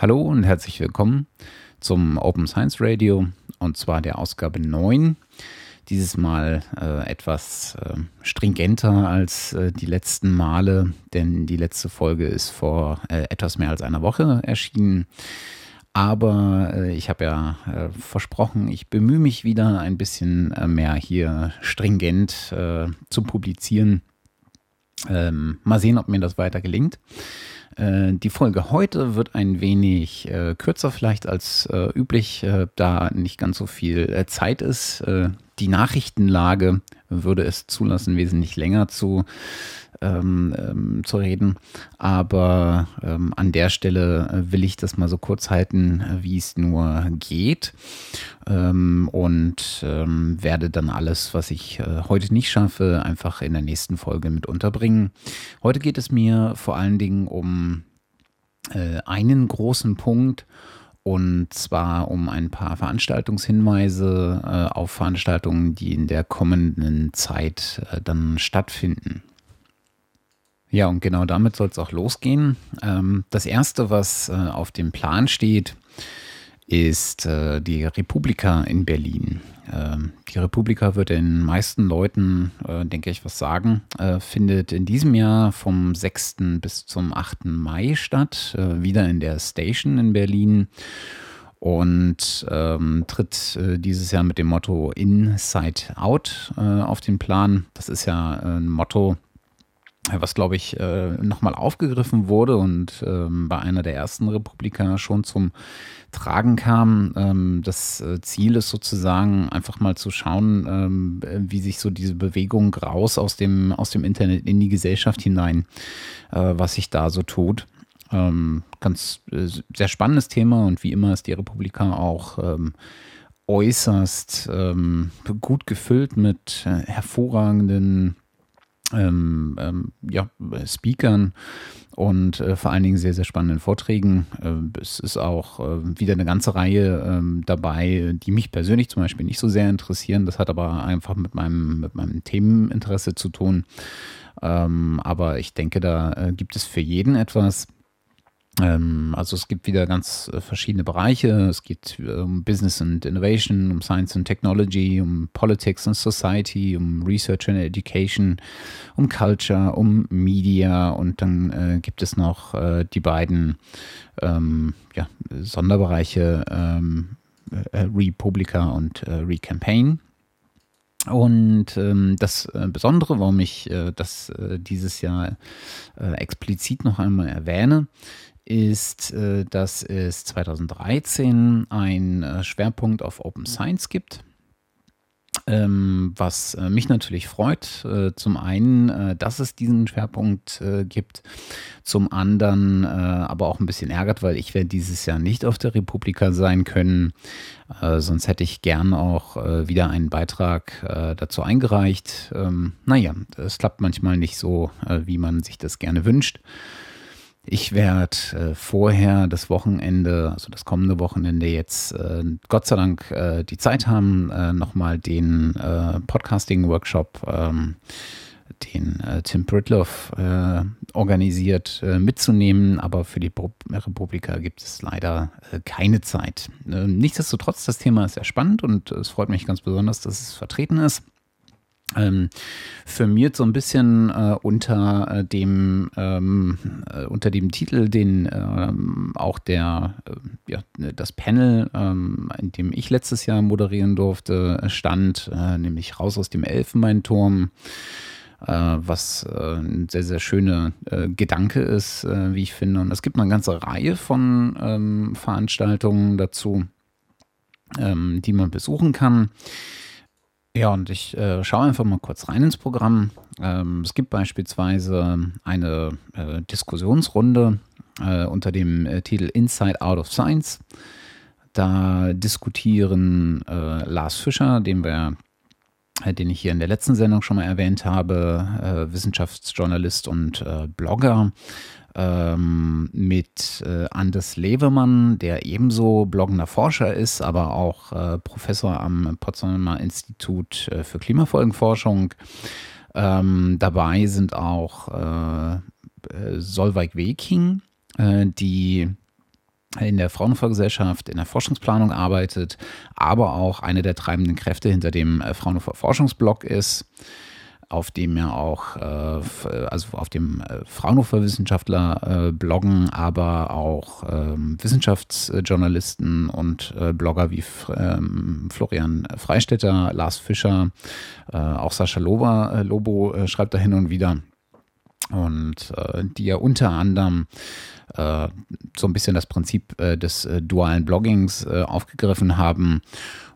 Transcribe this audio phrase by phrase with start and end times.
[0.00, 1.26] Hallo und herzlich willkommen
[1.80, 3.26] zum Open Science Radio
[3.58, 5.16] und zwar der Ausgabe 9.
[5.88, 12.28] Dieses Mal äh, etwas äh, stringenter als äh, die letzten Male, denn die letzte Folge
[12.28, 15.08] ist vor äh, etwas mehr als einer Woche erschienen.
[15.94, 21.52] Aber äh, ich habe ja äh, versprochen, ich bemühe mich wieder ein bisschen mehr hier
[21.60, 22.54] stringent
[23.10, 24.02] zu publizieren.
[25.08, 27.00] Ähm, mal sehen, ob mir das weiter gelingt.
[27.76, 33.10] Äh, die Folge heute wird ein wenig äh, kürzer vielleicht als äh, üblich, äh, da
[33.14, 35.00] nicht ganz so viel äh, Zeit ist.
[35.02, 39.24] Äh, die Nachrichtenlage würde es zulassen, wesentlich länger zu,
[40.00, 41.56] ähm, ähm, zu reden.
[41.98, 47.06] Aber ähm, an der Stelle will ich das mal so kurz halten, wie es nur
[47.18, 47.72] geht.
[48.46, 53.62] Ähm, und ähm, werde dann alles, was ich äh, heute nicht schaffe, einfach in der
[53.62, 55.10] nächsten Folge mit unterbringen.
[55.62, 57.84] Heute geht es mir vor allen Dingen um
[58.70, 60.46] äh, einen großen Punkt
[61.02, 68.00] und zwar um ein paar Veranstaltungshinweise äh, auf Veranstaltungen, die in der kommenden Zeit äh,
[68.02, 69.22] dann stattfinden.
[70.70, 72.56] Ja, und genau damit soll es auch losgehen.
[72.82, 75.76] Ähm, das erste, was äh, auf dem Plan steht,
[76.66, 79.40] ist äh, die Republika in Berlin.
[79.72, 83.82] Ähm, die Republika wird den meisten Leuten, äh, denke ich, was sagen.
[83.98, 86.36] Äh, findet in diesem Jahr vom 6.
[86.60, 87.46] bis zum 8.
[87.46, 90.68] Mai statt, äh, wieder in der Station in Berlin
[91.58, 97.66] und ähm, tritt äh, dieses Jahr mit dem Motto Inside Out äh, auf den Plan.
[97.74, 99.16] Das ist ja ein Motto,
[100.16, 105.24] was glaube ich äh, nochmal aufgegriffen wurde und ähm, bei einer der ersten Republikaner schon
[105.24, 105.52] zum
[106.12, 107.12] Tragen kam.
[107.16, 112.14] Ähm, das äh, Ziel ist sozusagen einfach mal zu schauen, ähm, wie sich so diese
[112.14, 115.66] Bewegung raus aus dem, aus dem Internet in die Gesellschaft hinein,
[116.32, 117.66] äh, was sich da so tut.
[118.10, 122.38] Ganz sehr spannendes Thema und wie immer ist die Republika auch
[123.46, 124.48] äußerst
[125.42, 128.16] gut gefüllt mit hervorragenden
[128.92, 130.30] ähm, ähm, ja,
[130.64, 131.32] Speakern
[131.94, 134.26] und äh, vor allen Dingen sehr, sehr spannenden Vorträgen.
[134.40, 139.02] Äh, es ist auch äh, wieder eine ganze Reihe ähm, dabei, die mich persönlich zum
[139.02, 140.26] Beispiel nicht so sehr interessieren.
[140.26, 143.64] Das hat aber einfach mit meinem, mit meinem Themeninteresse zu tun.
[144.40, 147.66] Ähm, aber ich denke, da äh, gibt es für jeden etwas.
[148.60, 151.48] Ähm, also es gibt wieder ganz äh, verschiedene Bereiche.
[151.48, 156.76] Es geht äh, um Business and Innovation, um Science and Technology, um Politics and Society,
[156.76, 158.36] um Research and Education,
[158.96, 163.56] um Culture, um Media und dann äh, gibt es noch äh, die beiden
[164.22, 165.08] ähm, ja,
[165.40, 167.16] Sonderbereiche ähm,
[167.72, 170.00] äh, Republica und äh, Recampaign.
[171.08, 175.38] Und ähm, das Besondere, warum ich äh, das äh, dieses Jahr
[175.96, 177.86] explizit noch einmal erwähne,
[178.48, 184.24] ist, äh, dass es 2013 einen äh, Schwerpunkt auf Open Science gibt.
[185.46, 190.84] Ähm, was äh, mich natürlich freut, äh, zum einen, äh, dass es diesen Schwerpunkt äh,
[190.84, 191.22] gibt,
[191.82, 195.74] zum anderen aber auch ein bisschen ärgert, weil ich werde dieses Jahr nicht auf der
[195.74, 197.14] Republika sein können.
[197.80, 200.72] sonst hätte ich gern auch wieder einen Beitrag
[201.16, 202.30] dazu eingereicht.
[202.34, 206.40] Ähm, naja, es klappt manchmal nicht so, wie man sich das gerne wünscht.
[207.50, 213.10] Ich werde äh, vorher das Wochenende, also das kommende Wochenende jetzt äh, Gott sei Dank
[213.10, 217.76] äh, die Zeit haben, äh, nochmal den äh, Podcasting-Workshop, ähm,
[218.74, 220.60] den äh, Tim Britloff äh,
[220.92, 222.80] organisiert, mitzunehmen.
[222.80, 223.32] Aber für die
[223.70, 225.32] Republika gibt es leider
[225.64, 226.50] keine Zeit.
[226.64, 230.78] nichtsdestotrotz, das Thema ist sehr spannend und es freut mich ganz besonders, dass es vertreten
[230.78, 231.02] ist
[231.96, 232.28] ähm,
[232.84, 236.58] firmiert so ein bisschen äh, unter äh, dem ähm,
[236.92, 242.72] äh, unter dem Titel, den ähm, auch der äh, ja, das Panel, ähm, in dem
[242.72, 247.50] ich letztes Jahr moderieren durfte, stand, äh, nämlich raus aus dem Elfenbeinturm.
[248.46, 250.70] Äh, was ein sehr, sehr schöner
[251.16, 252.80] Gedanke ist, wie ich finde.
[252.80, 256.64] Und es gibt eine ganze Reihe von ähm, Veranstaltungen dazu,
[257.80, 259.30] ähm, die man besuchen kann.
[260.56, 263.10] Ja, und ich äh, schaue einfach mal kurz rein ins Programm.
[263.40, 267.60] Ähm, es gibt beispielsweise eine äh, Diskussionsrunde
[268.00, 270.58] äh, unter dem äh, Titel Inside Out of Science.
[271.52, 275.16] Da diskutieren äh, Lars Fischer, den wir
[276.04, 280.44] äh, den ich hier in der letzten Sendung schon mal erwähnt habe, Wissenschaftsjournalist und
[280.76, 281.32] Blogger,
[281.98, 289.16] ähm, mit äh, Anders Levemann, der ebenso bloggender Forscher ist, aber auch äh, Professor am
[289.18, 292.14] Potsdamer Institut äh, für Klimafolgenforschung.
[292.94, 295.58] Ähm, dabei sind auch äh,
[296.38, 297.62] Solveig Weking,
[297.98, 298.88] äh, die
[299.80, 302.58] in der Fraunhofer Gesellschaft in der Forschungsplanung arbeitet,
[302.94, 306.86] aber auch eine der treibenden Kräfte hinter dem äh, Fraunhofer Forschungsblog ist
[307.68, 309.20] auf dem ja auch, äh,
[309.70, 317.30] also auf dem äh, Fraunhofer Wissenschaftler äh, bloggen, aber auch ähm, Wissenschaftsjournalisten und äh, Blogger
[317.30, 317.44] wie
[317.76, 320.70] ähm, Florian Freistetter, Lars Fischer,
[321.30, 324.18] äh, auch Sascha Loba, äh, Lobo schreibt da hin und wieder.
[325.10, 325.72] Und
[326.18, 327.28] die ja unter anderem
[327.96, 332.82] so ein bisschen das Prinzip des dualen Bloggings aufgegriffen haben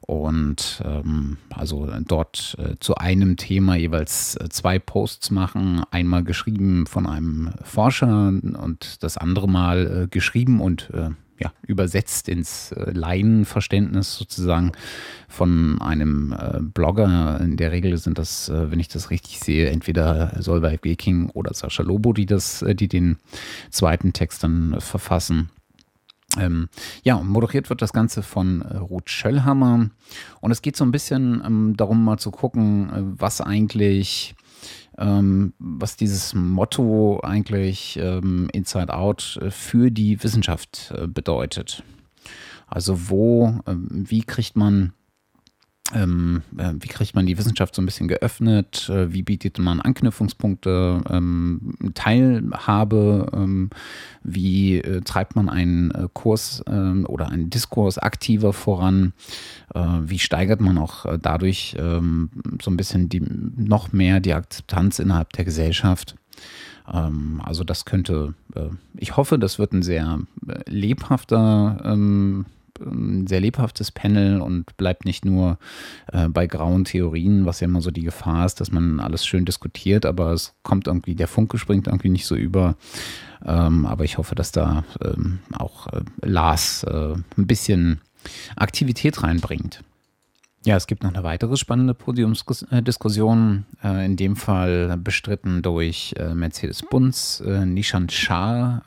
[0.06, 6.86] und ähm, also dort äh, zu einem Thema jeweils äh, zwei Posts machen, einmal geschrieben
[6.86, 12.90] von einem Forscher und das andere Mal äh, geschrieben und äh, ja, übersetzt ins äh,
[12.90, 14.72] Laienverständnis sozusagen
[15.28, 16.34] von einem
[16.74, 17.40] Blogger.
[17.40, 21.82] In der Regel sind das, wenn ich das richtig sehe, entweder Solveig Weking oder Sascha
[21.82, 23.16] Lobo, die das, die den
[23.70, 25.48] zweiten Text dann verfassen.
[26.38, 26.68] Ähm,
[27.02, 29.90] ja, moderiert wird das Ganze von äh, Ruth Schöllhammer.
[30.40, 34.34] Und es geht so ein bisschen ähm, darum, mal zu gucken, äh, was eigentlich,
[34.96, 41.82] ähm, was dieses Motto eigentlich ähm, Inside Out äh, für die Wissenschaft äh, bedeutet.
[42.66, 44.94] Also wo, ähm, wie kriegt man
[45.94, 48.88] ähm, äh, wie kriegt man die Wissenschaft so ein bisschen geöffnet?
[48.88, 53.30] Äh, wie bietet man Anknüpfungspunkte, ähm, Teilhabe?
[53.32, 53.70] Ähm,
[54.22, 59.12] wie äh, treibt man einen äh, Kurs ähm, oder einen Diskurs aktiver voran?
[59.74, 62.30] Äh, wie steigert man auch äh, dadurch ähm,
[62.60, 66.16] so ein bisschen die, noch mehr die Akzeptanz innerhalb der Gesellschaft?
[66.90, 68.34] Ähm, also das könnte,
[68.96, 70.20] ich hoffe, das wird ein sehr
[70.66, 71.80] lebhafter
[72.86, 75.58] ein sehr lebhaftes Panel und bleibt nicht nur
[76.12, 79.44] äh, bei grauen Theorien, was ja immer so die Gefahr ist, dass man alles schön
[79.44, 82.76] diskutiert, aber es kommt irgendwie, der Funke springt irgendwie nicht so über.
[83.44, 88.00] Ähm, aber ich hoffe, dass da ähm, auch äh, Lars äh, ein bisschen
[88.56, 89.82] Aktivität reinbringt.
[90.64, 96.34] Ja, es gibt noch eine weitere spannende Podiumsdiskussion, äh, in dem Fall bestritten durch äh,
[96.34, 98.82] Mercedes Bunz, äh, Nishan Shah,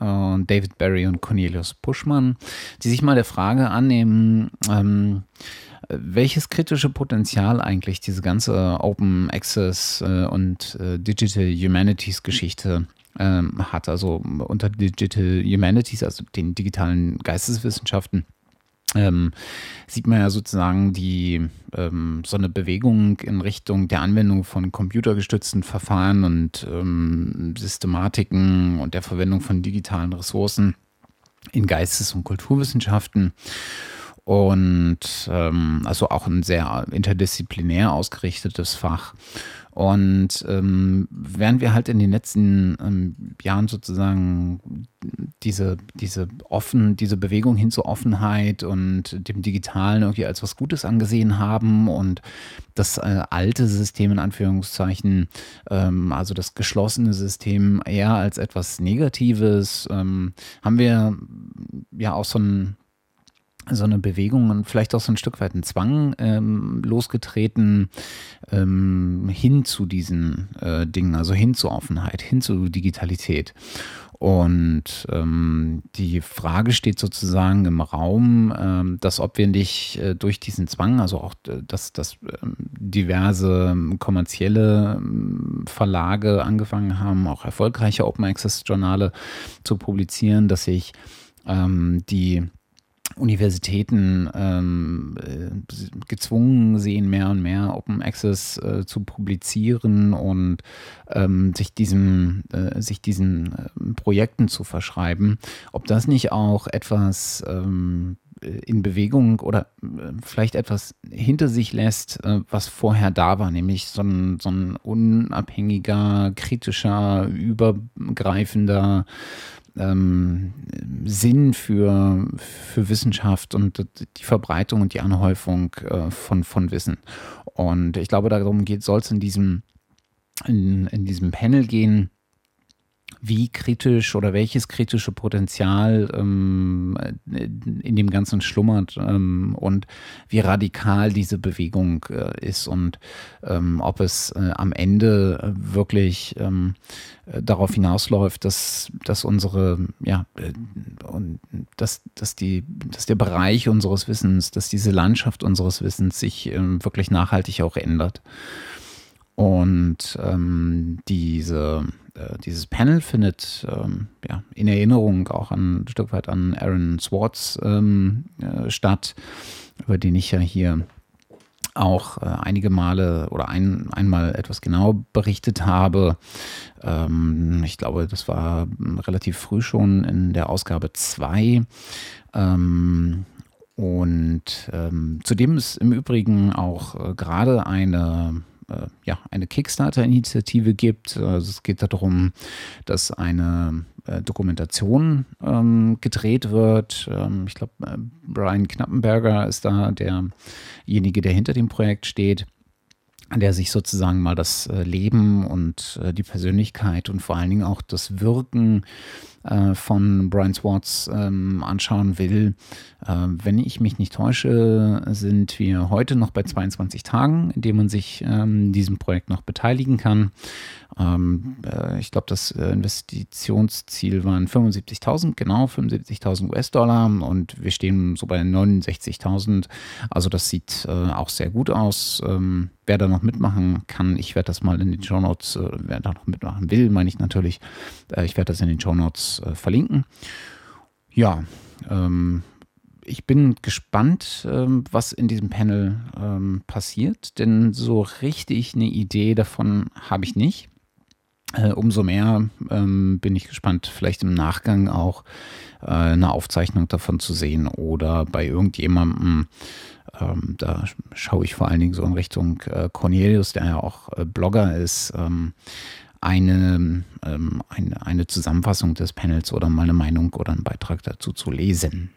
[0.48, 2.38] David Barry und Cornelius Puschmann,
[2.82, 5.24] die sich mal der Frage annehmen, ähm,
[5.90, 12.88] welches kritische Potenzial eigentlich diese ganze Open Access und Digital Humanities Geschichte
[13.20, 13.88] ähm, hat.
[13.88, 18.26] Also unter Digital Humanities, also den digitalen Geisteswissenschaften
[18.96, 19.32] ähm,
[19.88, 25.64] sieht man ja sozusagen die ähm, so eine Bewegung in Richtung der Anwendung von computergestützten
[25.64, 30.76] Verfahren und ähm, Systematiken und der Verwendung von digitalen Ressourcen
[31.52, 33.34] in Geistes- und Kulturwissenschaften.
[34.26, 39.14] Und ähm, also auch ein sehr interdisziplinär ausgerichtetes Fach.
[39.76, 44.88] Und ähm, während wir halt in den letzten ähm, Jahren sozusagen
[45.44, 50.86] diese, diese offen, diese Bewegung hin zur Offenheit und dem Digitalen irgendwie als was Gutes
[50.86, 52.22] angesehen haben und
[52.74, 55.28] das äh, alte System in Anführungszeichen,
[55.70, 61.18] ähm, also das geschlossene System eher als etwas Negatives, ähm, haben wir
[61.92, 62.78] ja auch so ein
[63.72, 67.90] so eine Bewegung und vielleicht auch so ein Stück weit einen Zwang ähm, losgetreten
[68.52, 73.54] ähm, hin zu diesen äh, Dingen, also hin zur Offenheit, hin zu Digitalität.
[74.20, 80.40] Und ähm, die Frage steht sozusagen im Raum, ähm, dass ob wir nicht äh, durch
[80.40, 85.02] diesen Zwang, also auch äh, dass, dass ähm, diverse ähm, kommerzielle
[85.66, 89.12] Verlage angefangen haben, auch erfolgreiche Open Access Journale
[89.64, 90.94] zu publizieren, dass sich
[91.48, 92.44] die
[93.18, 100.58] Universitäten ähm, äh, gezwungen sehen, mehr und mehr Open Access äh, zu publizieren und
[101.10, 105.40] ähm, sich, diesem, äh, sich diesen äh, Projekten zu verschreiben.
[105.72, 112.24] Ob das nicht auch etwas ähm, in Bewegung oder äh, vielleicht etwas hinter sich lässt,
[112.24, 119.06] äh, was vorher da war, nämlich so ein, so ein unabhängiger, kritischer, übergreifender
[119.78, 120.54] ähm,
[121.06, 123.86] Sinn für, für Wissenschaft und
[124.18, 126.98] die Verbreitung und die Anhäufung äh, von, von Wissen.
[127.46, 129.64] Und ich glaube, darum soll es in diesem,
[130.46, 132.10] in, in diesem Panel gehen,
[133.22, 139.88] wie kritisch oder welches kritische Potenzial ähm, in dem Ganzen schlummert ähm, und
[140.30, 143.00] wie radikal diese Bewegung äh, ist und
[143.44, 146.76] ähm, ob es äh, am Ende wirklich ähm,
[147.26, 150.54] darauf hinausläuft, dass, dass unsere, ja, äh,
[151.08, 151.40] und
[151.78, 156.84] dass, dass, die, dass der Bereich unseres Wissens, dass diese Landschaft unseres Wissens sich ähm,
[156.84, 158.22] wirklich nachhaltig auch ändert.
[159.36, 166.14] Und ähm, diese, äh, dieses Panel findet ähm, ja, in Erinnerung auch an, ein Stück
[166.14, 169.16] weit an Aaron Swartz ähm, äh, statt,
[169.86, 170.86] über den ich ja hier
[171.74, 176.18] auch äh, einige Male oder ein, einmal etwas genau berichtet habe.
[176.82, 178.68] Ähm, ich glaube, das war
[179.06, 181.64] relativ früh schon in der Ausgabe 2.
[182.34, 183.26] Ähm,
[183.76, 191.18] und ähm, zudem ist im Übrigen auch äh, gerade eine äh, ja, eine Kickstarter-Initiative gibt.
[191.18, 192.34] Also es geht darum,
[192.86, 197.10] dass eine äh, Dokumentation ähm, gedreht wird.
[197.12, 202.46] Ähm, ich glaube, äh, Brian Knappenberger ist da derjenige, der hinter dem Projekt steht
[203.40, 207.64] der sich sozusagen mal das äh, Leben und äh, die Persönlichkeit und vor allen Dingen
[207.64, 208.86] auch das Wirken
[209.44, 212.56] äh, von Brian Swartz ähm, anschauen will.
[213.06, 213.14] Äh,
[213.44, 217.90] wenn ich mich nicht täusche, sind wir heute noch bei 22 Tagen, in denen man
[217.90, 220.32] sich ähm, diesem Projekt noch beteiligen kann.
[220.98, 228.16] Ähm, äh, ich glaube, das äh, Investitionsziel waren 75.000, genau 75.000 US-Dollar und wir stehen
[228.16, 229.66] so bei 69.000.
[230.10, 232.22] Also das sieht äh, auch sehr gut aus.
[232.26, 235.70] Ähm, wer da noch mitmachen kann, ich werde das mal in den Show Notes, äh,
[235.80, 237.60] wer da noch mitmachen will, meine ich natürlich,
[238.24, 240.06] ich werde das in den Show Notes äh, verlinken.
[241.12, 241.44] Ja,
[241.90, 242.44] ähm,
[243.06, 249.36] ich bin gespannt, ähm, was in diesem Panel ähm, passiert, denn so richtig eine Idee
[249.36, 250.70] davon habe ich nicht.
[251.56, 255.24] Äh, umso mehr ähm, bin ich gespannt, vielleicht im Nachgang auch
[255.82, 259.48] äh, eine Aufzeichnung davon zu sehen oder bei irgendjemandem,
[260.20, 264.10] ähm, da schaue ich vor allen Dingen so in Richtung äh, Cornelius, der ja auch
[264.18, 265.54] äh, Blogger ist, ähm,
[266.20, 271.32] eine, ähm, eine, eine Zusammenfassung des Panels oder mal eine Meinung oder einen Beitrag dazu
[271.34, 272.10] zu lesen.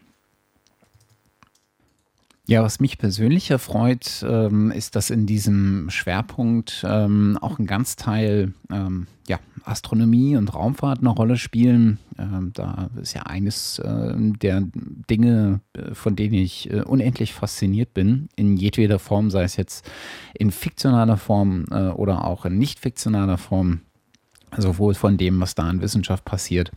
[2.49, 7.95] Ja, was mich persönlich erfreut, ähm, ist, dass in diesem Schwerpunkt ähm, auch ein ganz
[7.95, 11.99] Teil ähm, ja, Astronomie und Raumfahrt eine Rolle spielen.
[12.17, 17.93] Ähm, da ist ja eines äh, der Dinge, äh, von denen ich äh, unendlich fasziniert
[17.93, 19.87] bin, in jedweder Form, sei es jetzt
[20.33, 23.81] in fiktionaler Form äh, oder auch in nicht fiktionaler Form
[24.57, 26.71] sowohl von dem, was da in Wissenschaft passiert,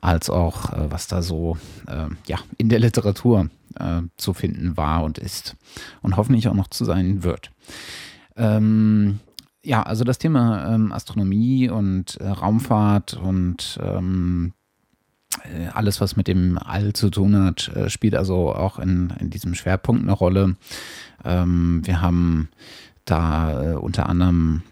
[0.00, 3.48] als auch äh, was da so äh, ja, in der Literatur
[3.78, 5.56] äh, zu finden war und ist
[6.02, 7.50] und hoffentlich auch noch zu sein wird.
[8.36, 9.20] Ähm,
[9.62, 14.54] ja, also das Thema ähm, Astronomie und äh, Raumfahrt und ähm,
[15.44, 19.30] äh, alles, was mit dem All zu tun hat, äh, spielt also auch in, in
[19.30, 20.56] diesem Schwerpunkt eine Rolle.
[21.24, 22.48] Ähm, wir haben
[23.04, 24.62] da unter anderem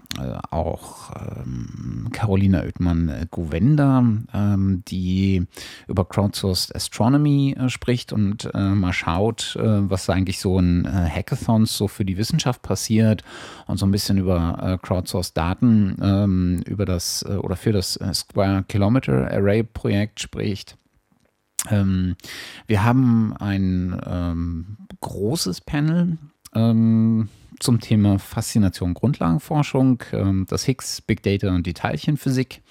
[0.50, 3.98] auch ähm, Carolina Oethmann-Govenda,
[4.32, 5.46] ähm, die
[5.86, 10.88] über Crowdsourced Astronomy äh, spricht und äh, mal schaut, äh, was eigentlich so in äh,
[10.88, 13.22] Hackathons so für die Wissenschaft passiert
[13.66, 18.64] und so ein bisschen über äh, Crowdsourced Daten ähm, über das oder für das Square
[18.68, 20.76] Kilometer Array Projekt spricht.
[21.70, 22.16] Ähm,
[22.66, 26.18] wir haben ein ähm, großes Panel
[26.54, 32.62] ähm, zum Thema Faszination Grundlagenforschung, ähm, das Higgs, Big Data und die Teilchenphysik.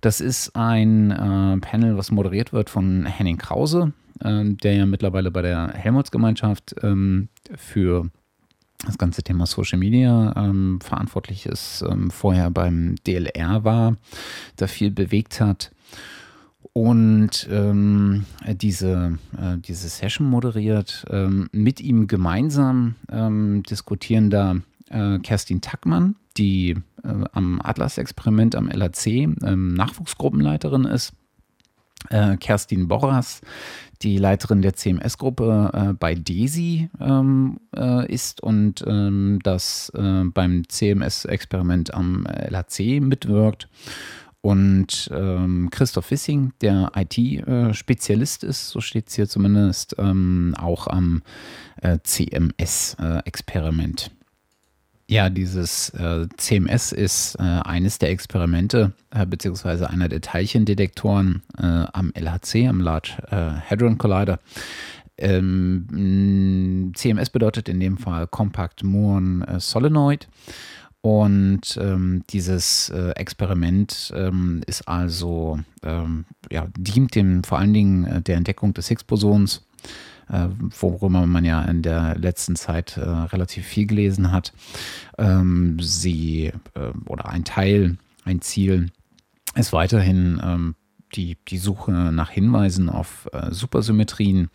[0.00, 5.30] Das ist ein äh, Panel, was moderiert wird von Henning Krause, ähm, der ja mittlerweile
[5.30, 8.10] bei der Helmholtz-Gemeinschaft ähm, für
[8.86, 10.32] das ganze Thema Social Media
[10.78, 13.96] verantwortlich ist, vorher beim DLR war,
[14.54, 15.72] da viel bewegt hat
[16.72, 21.04] und ähm, diese, äh, diese Session moderiert.
[21.10, 24.56] Ähm, mit ihm gemeinsam ähm, diskutieren da
[24.90, 31.12] äh, Kerstin Tackmann, die äh, am Atlas-Experiment am LAC ähm, Nachwuchsgruppenleiterin ist.
[32.10, 33.40] Äh, Kerstin Borras,
[34.02, 41.92] die Leiterin der CMS-Gruppe äh, bei DESI ähm, äh, ist und ähm, das beim CMS-Experiment
[41.92, 43.68] am LAC mitwirkt
[44.40, 51.22] und ähm, Christoph Wissing, der IT-Spezialist ist, so steht es hier zumindest, ähm, auch am
[51.82, 54.10] äh, CMS-Experiment.
[55.08, 61.86] ja, dieses äh, CMS ist äh, eines der Experimente, äh, beziehungsweise einer der Teilchendetektoren äh,
[61.92, 64.38] am LHC, am Large äh, Hadron Collider.
[65.16, 70.28] Ähm, CMS bedeutet in dem Fall Compact Muon Solenoid.
[71.00, 78.04] Und ähm, dieses äh, Experiment ähm, ist also, ähm, ja, dient dem vor allen Dingen
[78.04, 79.66] äh, der Entdeckung des Higgs-Bosons,
[80.28, 80.48] äh,
[80.80, 84.52] worüber man ja in der letzten Zeit äh, relativ viel gelesen hat.
[85.18, 88.90] Ähm, sie äh, oder ein Teil, ein Ziel
[89.54, 90.74] ist weiterhin ähm,
[91.14, 94.50] die, die Suche nach Hinweisen auf äh, Supersymmetrien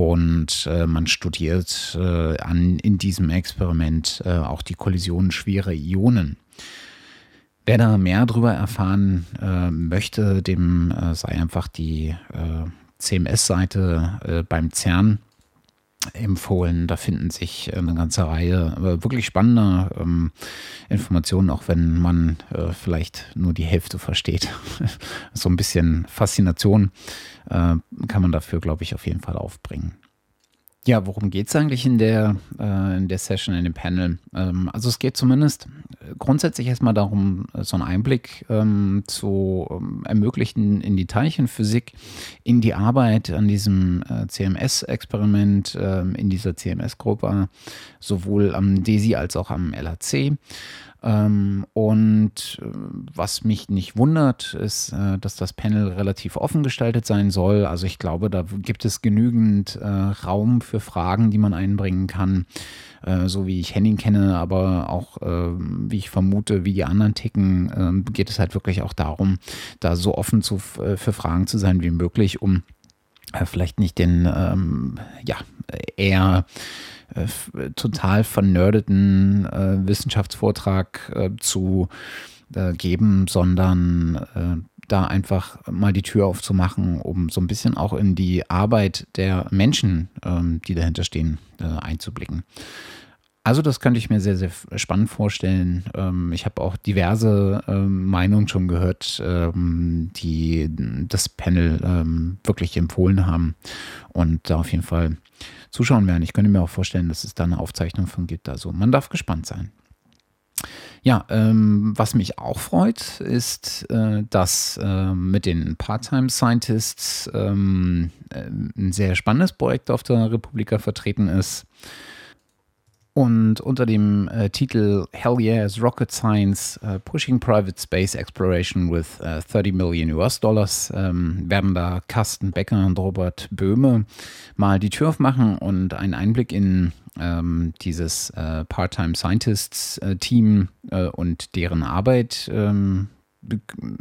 [0.00, 6.38] und äh, man studiert äh, an, in diesem Experiment äh, auch die Kollision schwerer Ionen.
[7.66, 14.70] Wer da mehr darüber erfahren äh, möchte, dem äh, sei einfach die äh, CMS-Seite beim
[14.72, 15.20] CERN
[16.14, 16.86] empfohlen.
[16.86, 20.32] Da finden sich eine ganze Reihe äh, wirklich spannender ähm,
[20.88, 24.48] Informationen, auch wenn man äh, vielleicht nur die Hälfte versteht.
[25.34, 26.90] so ein bisschen Faszination
[27.50, 27.76] äh,
[28.08, 29.94] kann man dafür, glaube ich, auf jeden Fall aufbringen.
[30.86, 34.18] Ja, worum geht es eigentlich in der, äh, in der Session, in dem Panel?
[34.34, 35.66] Ähm, also es geht zumindest
[36.00, 41.92] äh, grundsätzlich erstmal darum, äh, so einen Einblick ähm, zu ähm, ermöglichen in die Teilchenphysik,
[42.44, 47.50] in die Arbeit an diesem äh, CMS-Experiment, ähm, in dieser CMS-Gruppe,
[47.98, 50.38] sowohl am DESI als auch am LHC.
[51.02, 52.66] Ähm, und äh,
[53.14, 57.64] was mich nicht wundert, ist, äh, dass das Panel relativ offen gestaltet sein soll.
[57.64, 62.46] Also ich glaube, da gibt es genügend äh, Raum für Fragen, die man einbringen kann.
[63.24, 68.04] So wie ich Henning kenne, aber auch wie ich vermute, wie die anderen ticken, ähm,
[68.04, 69.38] geht es halt wirklich auch darum,
[69.80, 72.62] da so offen zu, für Fragen zu sein wie möglich, um
[73.44, 75.36] vielleicht nicht den, ähm, ja,
[75.96, 76.46] eher
[77.14, 81.88] äh, total vernördeten äh, Wissenschaftsvortrag äh, zu
[82.54, 87.92] äh, geben, sondern äh, da einfach mal die Tür aufzumachen, um so ein bisschen auch
[87.92, 92.42] in die Arbeit der Menschen, ähm, die dahinter stehen, äh, einzublicken.
[93.42, 95.84] Also das könnte ich mir sehr, sehr spannend vorstellen.
[95.94, 100.68] Ähm, ich habe auch diverse ähm, Meinungen schon gehört, ähm, die
[101.08, 101.80] das Panel
[102.44, 103.54] wirklich empfohlen haben
[104.10, 105.16] und da auf jeden Fall
[105.70, 106.22] zuschauen werden.
[106.22, 108.48] Ich könnte mir auch vorstellen, dass es da eine Aufzeichnung von gibt.
[108.48, 109.70] Also man darf gespannt sein.
[111.02, 118.10] Ja, ähm, was mich auch freut, ist, äh, dass äh, mit den Part-Time Scientists ähm,
[118.28, 121.64] äh, ein sehr spannendes Projekt auf der Republika vertreten ist.
[123.12, 129.20] Und unter dem äh, Titel Hell Yes Rocket Science uh, Pushing Private Space Exploration with
[129.20, 134.04] uh, 30 Million US Dollars ähm, werden da Carsten Becker und Robert Böhme
[134.54, 140.68] mal die Tür aufmachen und einen Einblick in ähm, dieses äh, Part-Time Scientists äh, Team
[140.90, 143.08] äh, und deren Arbeit ähm,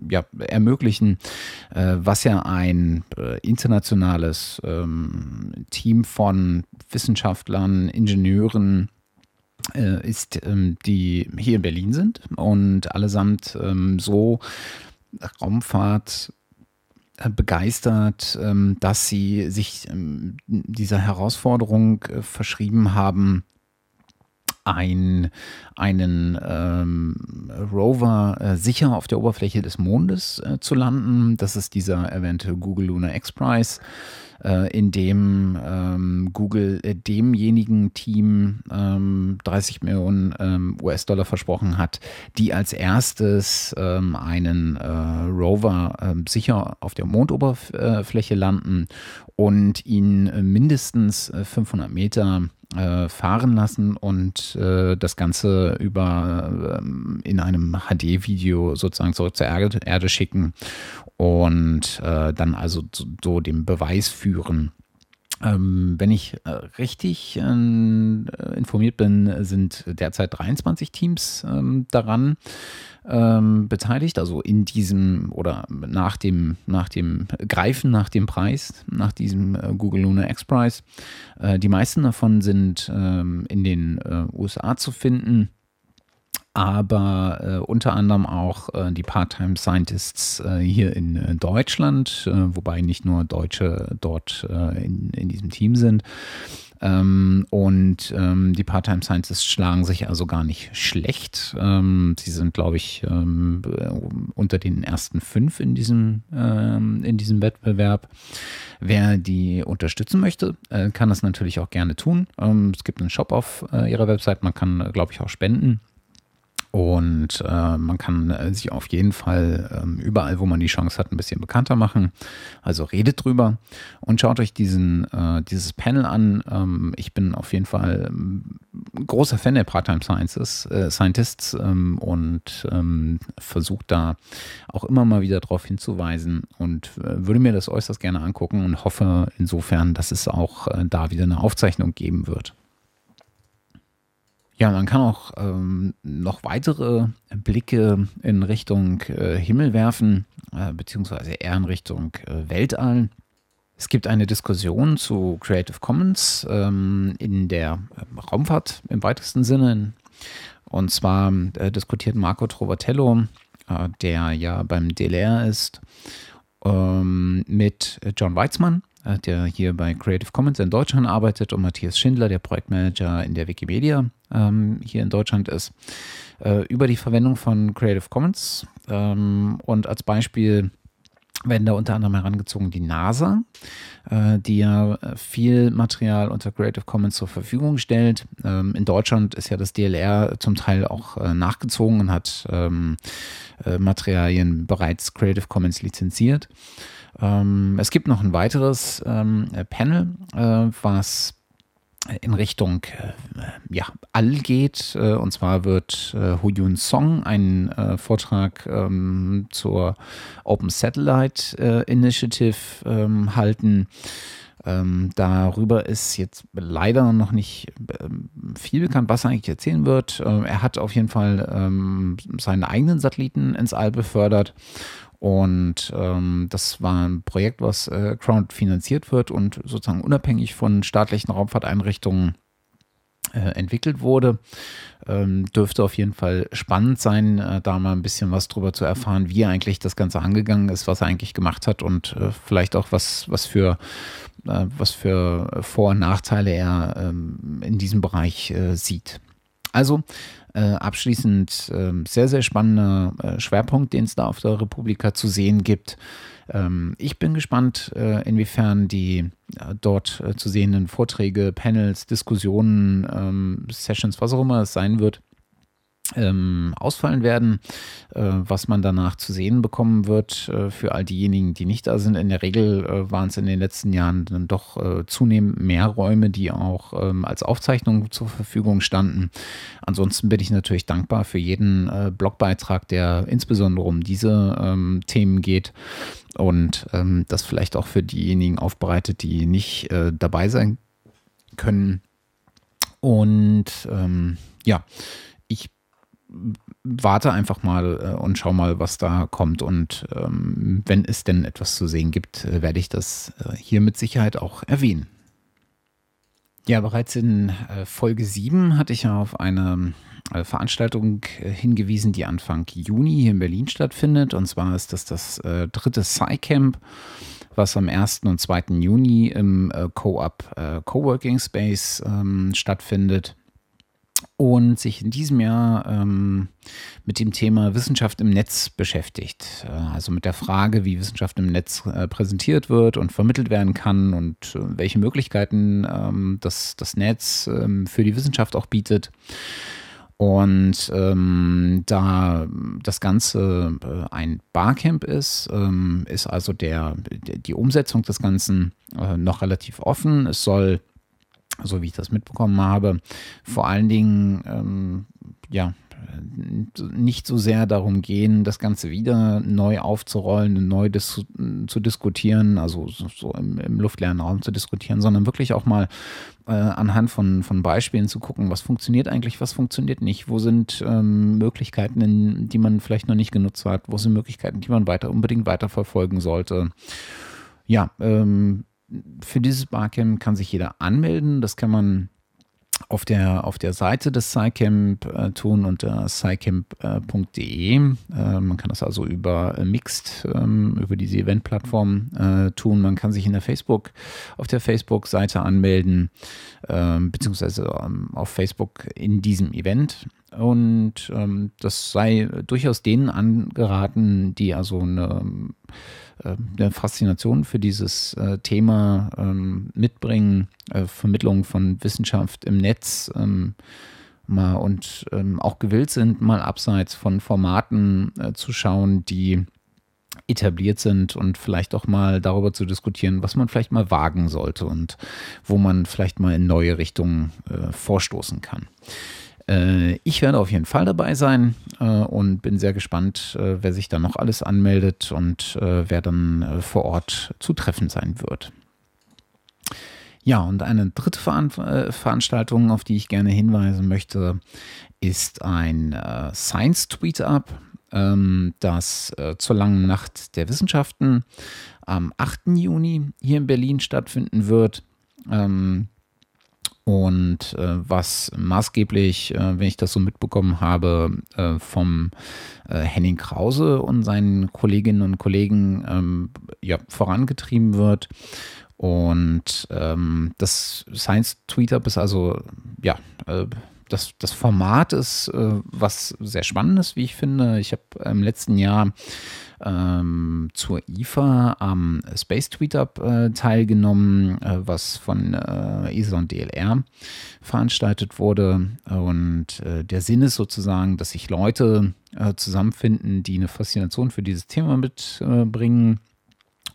[0.09, 1.17] ja, ermöglichen,
[1.73, 8.98] äh, was ja ein äh, internationales ähm, Team von Wissenschaftlern, Ingenieuren, äh,
[9.73, 14.39] ist, ähm, die hier in Berlin sind und allesamt ähm, so
[15.41, 16.33] Raumfahrt
[17.17, 19.87] äh, begeistert, ähm, dass sie sich
[20.47, 23.43] dieser Herausforderung äh, verschrieben haben,
[24.75, 25.29] ein,
[25.75, 31.37] einen ähm, Rover äh, sicher auf der Oberfläche des Mondes äh, zu landen.
[31.37, 33.79] Das ist dieser erwähnte Google Lunar X Prize
[34.43, 41.99] äh, in dem ähm, Google äh, demjenigen Team ähm, 30 Millionen ähm, US-Dollar versprochen hat,
[42.37, 48.87] die als erstes ähm, einen äh, Rover ähm, sicher auf der Mondoberfläche landen
[49.35, 52.43] und ihn äh, mindestens 500 Meter
[52.75, 59.47] äh, fahren lassen und äh, das Ganze über äh, in einem HD-Video sozusagen zurück zur
[59.47, 60.53] Erde, Erde schicken
[61.17, 64.71] und äh, dann also so, so den Beweis führen.
[65.41, 72.35] Ähm, wenn ich äh, richtig äh, informiert bin, sind derzeit 23 Teams ähm, daran
[73.09, 79.11] ähm, beteiligt, also in diesem oder nach dem, nach dem Greifen nach dem Preis, nach
[79.11, 80.83] diesem äh, Google Lunar X Prize.
[81.39, 85.49] Äh, die meisten davon sind ähm, in den äh, USA zu finden
[86.53, 93.05] aber äh, unter anderem auch äh, die Part-Time Scientists äh, hier in Deutschland, wobei nicht
[93.05, 96.03] nur Deutsche dort in, in diesem Team sind.
[96.81, 101.55] Ähm, und ähm, die Part-Time Scientists schlagen sich also gar nicht schlecht.
[101.59, 103.61] Ähm, sie sind, glaube ich, ähm,
[104.35, 108.07] unter den ersten fünf in diesem, ähm, in diesem Wettbewerb.
[108.79, 112.27] Wer die unterstützen möchte, äh, kann das natürlich auch gerne tun.
[112.39, 115.81] Ähm, es gibt einen Shop auf äh, ihrer Website, man kann, glaube ich, auch spenden.
[116.71, 120.99] Und äh, man kann äh, sich auf jeden Fall ähm, überall, wo man die Chance
[120.99, 122.11] hat, ein bisschen bekannter machen.
[122.61, 123.57] Also redet drüber
[124.01, 126.43] und schaut euch diesen, äh, dieses Panel an.
[126.49, 128.59] Ähm, ich bin auf jeden Fall ähm,
[128.93, 134.15] großer Fan der Part-Time äh, Scientists ähm, und ähm, versuche da
[134.67, 138.85] auch immer mal wieder darauf hinzuweisen und äh, würde mir das äußerst gerne angucken und
[138.85, 142.53] hoffe insofern, dass es auch äh, da wieder eine Aufzeichnung geben wird.
[144.59, 151.31] Ja, man kann auch ähm, noch weitere Blicke in Richtung äh, Himmel werfen, äh, beziehungsweise
[151.31, 153.07] eher in Richtung äh, Weltall.
[153.77, 159.93] Es gibt eine Diskussion zu Creative Commons ähm, in der ähm, Raumfahrt im weitesten Sinne.
[160.65, 163.23] Und zwar äh, diskutiert Marco Trovatello,
[163.69, 165.79] äh, der ja beim DLR ist,
[166.65, 168.83] ähm, mit John Weizmann,
[169.17, 173.47] der hier bei Creative Commons in Deutschland arbeitet, und Matthias Schindler, der Projektmanager in der
[173.47, 175.71] Wikimedia ähm, hier in Deutschland ist,
[176.39, 178.67] äh, über die Verwendung von Creative Commons.
[178.87, 180.71] Ähm, und als Beispiel
[181.45, 183.43] werden da unter anderem herangezogen die NASA,
[184.09, 188.25] äh, die ja viel Material unter Creative Commons zur Verfügung stellt.
[188.43, 192.97] Ähm, in Deutschland ist ja das DLR zum Teil auch äh, nachgezogen und hat ähm,
[193.63, 196.49] äh, Materialien bereits Creative Commons lizenziert.
[197.21, 200.15] Ähm, es gibt noch ein weiteres Panel,
[200.81, 201.33] was
[202.21, 203.13] in Richtung äh,
[203.69, 204.95] ja, All geht.
[204.95, 209.95] Äh, und zwar wird äh, Huyun Song einen äh, Vortrag ähm, zur
[210.43, 212.55] Open Satellite äh, Initiative
[212.85, 213.87] ähm, halten.
[214.65, 220.19] Ähm, darüber ist jetzt leider noch nicht ähm, viel bekannt, was er eigentlich erzählen wird.
[220.19, 224.53] Äh, er hat auf jeden Fall ähm, seine eigenen Satelliten ins All befördert
[225.19, 230.81] und ähm, das war ein Projekt, was äh, Crowd finanziert wird und sozusagen unabhängig von
[230.81, 232.35] staatlichen Raumfahrteinrichtungen
[233.33, 234.39] äh, entwickelt wurde.
[235.07, 238.85] Ähm, dürfte auf jeden Fall spannend sein, äh, da mal ein bisschen was drüber zu
[238.85, 242.75] erfahren, wie eigentlich das Ganze angegangen ist, was er eigentlich gemacht hat und äh, vielleicht
[242.75, 243.77] auch was, was für
[244.47, 249.19] äh, was für Vor- und Nachteile er ähm, in diesem Bereich äh, sieht.
[249.71, 250.01] Also
[250.53, 255.27] äh, abschließend äh, sehr, sehr spannender äh, Schwerpunkt, den es da auf der Republika zu
[255.27, 255.97] sehen gibt.
[256.49, 263.07] Ähm, ich bin gespannt, äh, inwiefern die äh, dort äh, zu sehenden Vorträge, Panels, Diskussionen,
[263.11, 265.21] ähm, Sessions, was auch immer es sein wird,
[266.15, 267.59] ähm, ausfallen werden,
[268.13, 271.99] äh, was man danach zu sehen bekommen wird äh, für all diejenigen, die nicht da
[271.99, 272.15] sind.
[272.15, 275.87] In der Regel äh, waren es in den letzten Jahren dann doch äh, zunehmend mehr
[275.87, 279.31] Räume, die auch ähm, als Aufzeichnung zur Verfügung standen.
[279.81, 285.41] Ansonsten bin ich natürlich dankbar für jeden äh, Blogbeitrag, der insbesondere um diese ähm, Themen
[285.41, 285.73] geht
[286.37, 290.77] und ähm, das vielleicht auch für diejenigen aufbereitet, die nicht äh, dabei sein
[291.57, 292.01] können.
[293.01, 294.83] Und ähm, ja,
[296.83, 299.61] warte einfach mal äh, und schau mal, was da kommt.
[299.61, 303.81] Und ähm, wenn es denn etwas zu sehen gibt, äh, werde ich das äh, hier
[303.81, 305.07] mit Sicherheit auch erwähnen.
[306.67, 307.51] Ja, bereits in
[307.85, 309.93] Folge 7 hatte ich ja auf eine
[310.43, 314.35] Veranstaltung hingewiesen, die Anfang Juni hier in Berlin stattfindet.
[314.35, 316.77] Und zwar ist das das dritte SciCamp,
[317.55, 318.21] was am 1.
[318.25, 318.65] und 2.
[318.81, 320.43] Juni im Co-op
[320.85, 323.35] Coworking Space ähm, stattfindet
[324.37, 326.49] und sich in diesem Jahr ähm,
[327.05, 329.65] mit dem Thema Wissenschaft im Netz beschäftigt.
[329.67, 333.73] Äh, also mit der Frage, wie Wissenschaft im Netz äh, präsentiert wird und vermittelt werden
[333.73, 339.11] kann und äh, welche Möglichkeiten ähm, das, das Netz ähm, für die Wissenschaft auch bietet.
[340.21, 342.45] Und ähm, da
[342.83, 349.15] das Ganze äh, ein Barcamp ist, ähm, ist also der, die Umsetzung des Ganzen äh,
[349.15, 350.27] noch relativ offen.
[350.27, 350.81] Es soll
[351.63, 352.99] so wie ich das mitbekommen habe,
[353.43, 355.05] vor allen Dingen ähm,
[355.49, 355.73] ja
[356.91, 361.25] nicht so sehr darum gehen, das Ganze wieder neu aufzurollen, neu dis
[361.67, 365.87] zu diskutieren, also so im, im, luftleeren Raum zu diskutieren, sondern wirklich auch mal
[366.47, 370.83] äh, anhand von, von Beispielen zu gucken, was funktioniert eigentlich, was funktioniert nicht, wo sind
[370.85, 374.87] ähm, Möglichkeiten, in, die man vielleicht noch nicht genutzt hat, wo sind Möglichkeiten, die man
[374.87, 376.69] weiter unbedingt weiterverfolgen sollte.
[377.65, 378.65] Ja, ähm,
[379.23, 381.41] für dieses Barcamp kann sich jeder anmelden.
[381.41, 382.09] Das kann man
[382.87, 387.75] auf der, auf der Seite des SciCamp äh, tun unter scicamp.de.
[387.75, 392.81] Äh, man kann das also über äh, Mixed, ähm, über diese Eventplattform äh, tun.
[392.81, 393.91] Man kann sich in der Facebook,
[394.37, 396.09] auf der Facebook-Seite anmelden,
[396.69, 400.07] ähm, beziehungsweise ähm, auf Facebook in diesem Event.
[400.37, 401.11] Und
[401.59, 405.73] das sei durchaus denen angeraten, die also eine äh,
[406.23, 413.55] eine Faszination für dieses äh, Thema ähm, mitbringen, äh, Vermittlung von Wissenschaft im Netz ähm,
[414.27, 419.45] mal und ähm, auch gewillt sind, mal abseits von Formaten zu schauen, die
[420.27, 424.65] etabliert sind und vielleicht auch mal darüber zu diskutieren, was man vielleicht mal wagen sollte
[424.65, 424.97] und
[425.43, 428.67] wo man vielleicht mal in neue Richtungen äh, vorstoßen kann.
[429.49, 433.73] Äh, ich werde auf jeden Fall dabei sein äh, und bin sehr gespannt, äh, wer
[433.73, 438.51] sich da noch alles anmeldet und wer dann vor Ort zu treffen sein wird.
[440.23, 444.39] Ja, und eine dritte Veran Veranstaltung, auf die ich gerne hinweisen möchte,
[444.99, 445.95] ist ein
[446.33, 447.49] Science Tweet-Up,
[447.91, 451.23] ähm, das zur langen Nacht der Wissenschaften
[451.85, 452.41] am 8.
[452.55, 454.83] Juni hier in Berlin stattfinden wird.
[455.31, 455.87] Ähm,
[456.89, 462.09] Und äh, was maßgeblich, äh, wenn ich das so mitbekommen habe, äh, vom
[462.67, 466.29] äh, Henning Krause und seinen Kolleginnen und Kollegen ähm,
[466.63, 468.09] ja, vorangetrieben wird.
[468.75, 472.41] Und ähm, das Science Tweetup ist also,
[472.81, 472.97] ja,
[473.27, 473.45] äh,
[473.89, 477.59] das, das Format ist äh, was sehr Spannendes, wie ich finde.
[477.59, 478.93] Ich habe im letzten Jahr
[479.63, 486.83] ähm, zur IFA am Space Tweetup äh, teilgenommen, äh, was von äh, ESA und DLR
[487.41, 488.69] veranstaltet wurde.
[488.89, 494.23] Und äh, der Sinn ist sozusagen, dass sich Leute äh, zusammenfinden, die eine Faszination für
[494.23, 495.99] dieses Thema mitbringen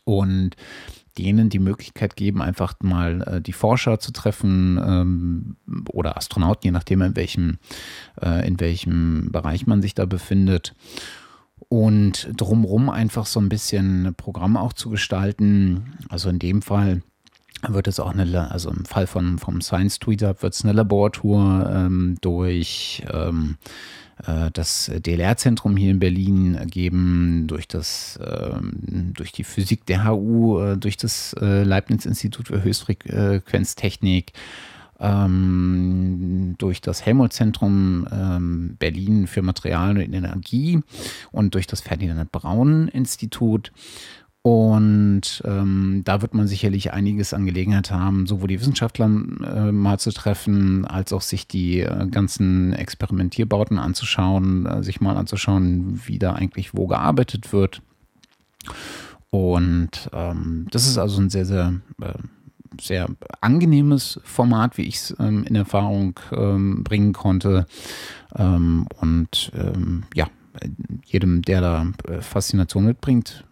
[0.04, 0.56] und
[1.18, 5.56] denen die Möglichkeit geben, einfach mal äh, die Forscher zu treffen ähm,
[5.90, 7.58] oder Astronauten, je nachdem, in welchem,
[8.20, 10.74] äh, in welchem Bereich man sich da befindet.
[11.68, 15.96] Und drumherum einfach so ein bisschen Programm auch zu gestalten.
[16.08, 17.02] Also in dem Fall
[17.66, 21.70] wird es auch eine, also im Fall von, vom Science Tweetup wird es eine Labortour
[21.72, 24.03] ähm, durch ähm, äh,
[24.52, 30.76] das DLR-Zentrum hier in Berlin geben, durch, das, ähm, durch die Physik der HU, äh,
[30.76, 34.32] durch das äh, Leibniz-Institut für Höchstfrequenztechnik,
[35.00, 40.80] ähm, durch das Helmholtz-Zentrum ähm, Berlin für Material und Energie
[41.32, 43.72] und durch das Ferdinand Braun-Institut.
[44.46, 49.98] Und ähm, da wird man sicherlich einiges an Gelegenheit haben, sowohl die Wissenschaftler äh, mal
[49.98, 56.18] zu treffen, als auch sich die äh, ganzen Experimentierbauten anzuschauen, äh, sich mal anzuschauen, wie
[56.18, 57.80] da eigentlich wo gearbeitet wird.
[59.30, 62.12] Und ähm, das ist also ein sehr, sehr, äh,
[62.78, 63.08] sehr
[63.40, 67.64] angenehmes Format, wie ich es ähm, in Erfahrung ähm, bringen konnte.
[68.36, 70.28] Ähm, und ähm, ja,
[71.06, 73.46] jedem, der da äh, Faszination mitbringt,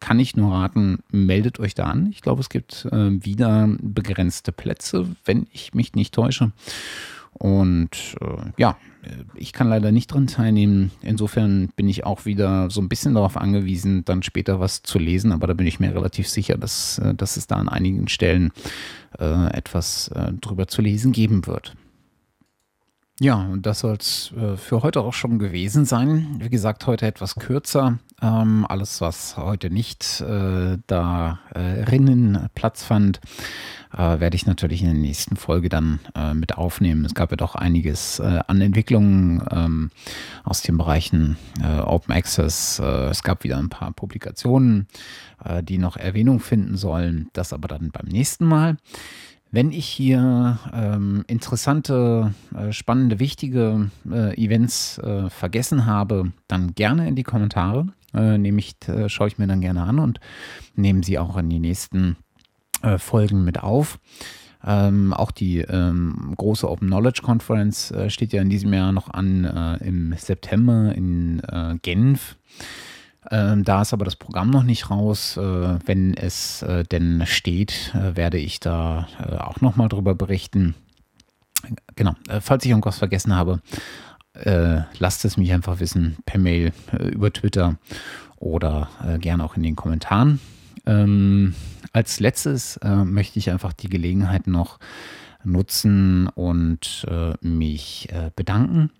[0.00, 2.08] kann ich nur raten, meldet euch da an.
[2.10, 6.52] Ich glaube, es gibt äh, wieder begrenzte Plätze, wenn ich mich nicht täusche.
[7.32, 8.76] Und äh, ja,
[9.34, 10.90] ich kann leider nicht dran teilnehmen.
[11.00, 15.32] Insofern bin ich auch wieder so ein bisschen darauf angewiesen, dann später was zu lesen.
[15.32, 18.52] Aber da bin ich mir relativ sicher, dass, äh, dass es da an einigen Stellen
[19.18, 21.74] äh, etwas äh, drüber zu lesen geben wird.
[23.22, 26.36] Ja, und das soll es äh, für heute auch schon gewesen sein.
[26.38, 27.98] Wie gesagt, heute etwas kürzer.
[28.22, 33.20] Ähm, alles, was heute nicht äh, darin äh, Platz fand,
[33.92, 37.04] äh, werde ich natürlich in der nächsten Folge dann äh, mit aufnehmen.
[37.04, 39.90] Es gab ja doch einiges äh, an Entwicklungen ähm,
[40.42, 41.36] aus den Bereichen
[41.84, 42.78] Open Access.
[42.78, 44.86] es gab wieder ein paar Publikationen,
[45.62, 47.28] die noch Erwähnung finden sollen.
[47.34, 48.78] Das aber dann beim nächsten Mal.
[49.52, 57.08] Wenn ich hier ähm, interessante, äh, spannende, wichtige äh, Events äh, vergessen habe, dann gerne
[57.08, 57.88] in die Kommentare.
[58.14, 60.20] Äh, nehme ich, äh, schaue ich mir dann gerne an und
[60.76, 62.16] nehme sie auch in die nächsten
[62.82, 63.98] äh, Folgen mit auf.
[64.64, 69.78] Ähm, auch die ähm, große Open Knowledge Conference steht ja in diesem Jahr noch an
[69.80, 71.40] im September in
[71.82, 72.36] Genf.
[73.30, 75.36] Ähm, da ist aber das Programm noch nicht raus.
[75.36, 80.74] Äh, wenn es äh, denn steht, äh, werde ich da äh, auch nochmal drüber berichten.
[81.96, 83.60] Genau, äh, falls ich irgendwas vergessen habe,
[84.32, 86.72] äh, lasst es mich einfach wissen per Mail,
[87.12, 87.76] über Twitter
[88.36, 90.40] oder gerne auch in den Kommentaren.
[90.86, 91.54] Ähm,
[91.92, 94.78] als letztes möchte ich einfach die Gelegenheit noch
[95.44, 97.06] nutzen und
[97.42, 98.99] mich bedanken äh,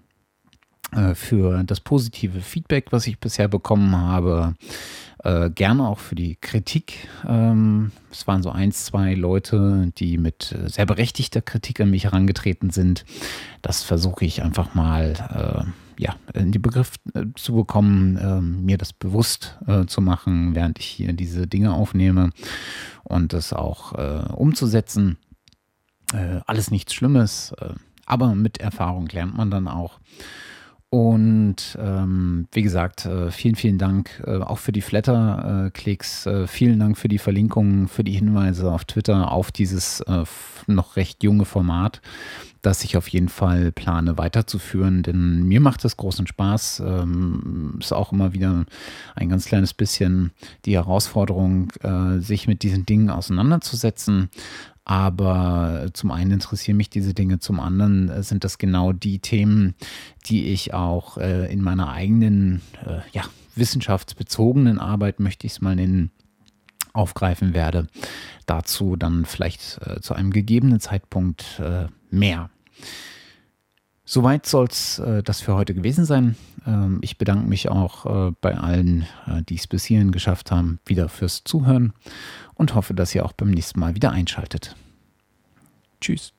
[1.14, 4.54] für das positive Feedback, was ich bisher bekommen habe.
[5.22, 7.08] Äh, gerne auch für die Kritik.
[7.28, 12.04] Ähm, es waren so ein, zwei Leute, die mit äh, sehr berechtigter Kritik an mich
[12.04, 13.04] herangetreten sind.
[13.60, 18.78] Das versuche ich einfach mal äh, ja, in die Begriff äh, zu bekommen, ähm, mir
[18.78, 22.30] das bewusst äh, zu machen, während ich hier diese Dinge aufnehme
[23.04, 23.92] und das auch
[24.34, 25.18] umzusetzen.
[26.46, 27.52] alles nichts Schlimmes,
[28.06, 29.98] aber mit Erfahrung lernt man dann auch.
[30.92, 36.26] Und ähm, wie gesagt, äh, vielen, vielen Dank äh, auch für die Flatter-Klicks.
[36.26, 40.24] Äh, vielen Dank für die Verlinkungen, für die Hinweise auf Twitter auf dieses äh,
[40.66, 42.00] noch recht junge Format,
[42.60, 45.04] das ich auf jeden Fall plane weiterzuführen.
[45.04, 46.82] Denn mir macht es großen Spaß.
[46.84, 48.64] Ähm, ist auch immer wieder
[49.14, 50.32] ein ganz kleines bisschen
[50.64, 54.28] die Herausforderung, äh, sich mit diesen Dingen auseinanderzusetzen.
[54.90, 59.76] Aber zum einen interessieren mich diese Dinge, zum anderen äh, sind das genau die Themen,
[60.26, 63.22] die ich auch äh, in meiner eigenen, äh, ja,
[63.54, 66.10] wissenschaftsbezogenen Arbeit, möchte ich es mal nennen,
[66.92, 67.86] aufgreifen werde.
[68.46, 72.50] Dazu dann vielleicht äh, zu einem gegebenen Zeitpunkt äh, mehr.
[74.12, 76.34] Soweit soll es äh, das für heute gewesen sein.
[76.66, 79.06] Ähm, ich bedanke mich auch bei allen,
[79.48, 81.92] die es bis hierhin geschafft haben, wieder fürs Zuhören
[82.54, 84.74] und hoffe, dass ihr auch beim nächsten Mal wieder einschaltet.
[86.00, 86.32] Tschüss.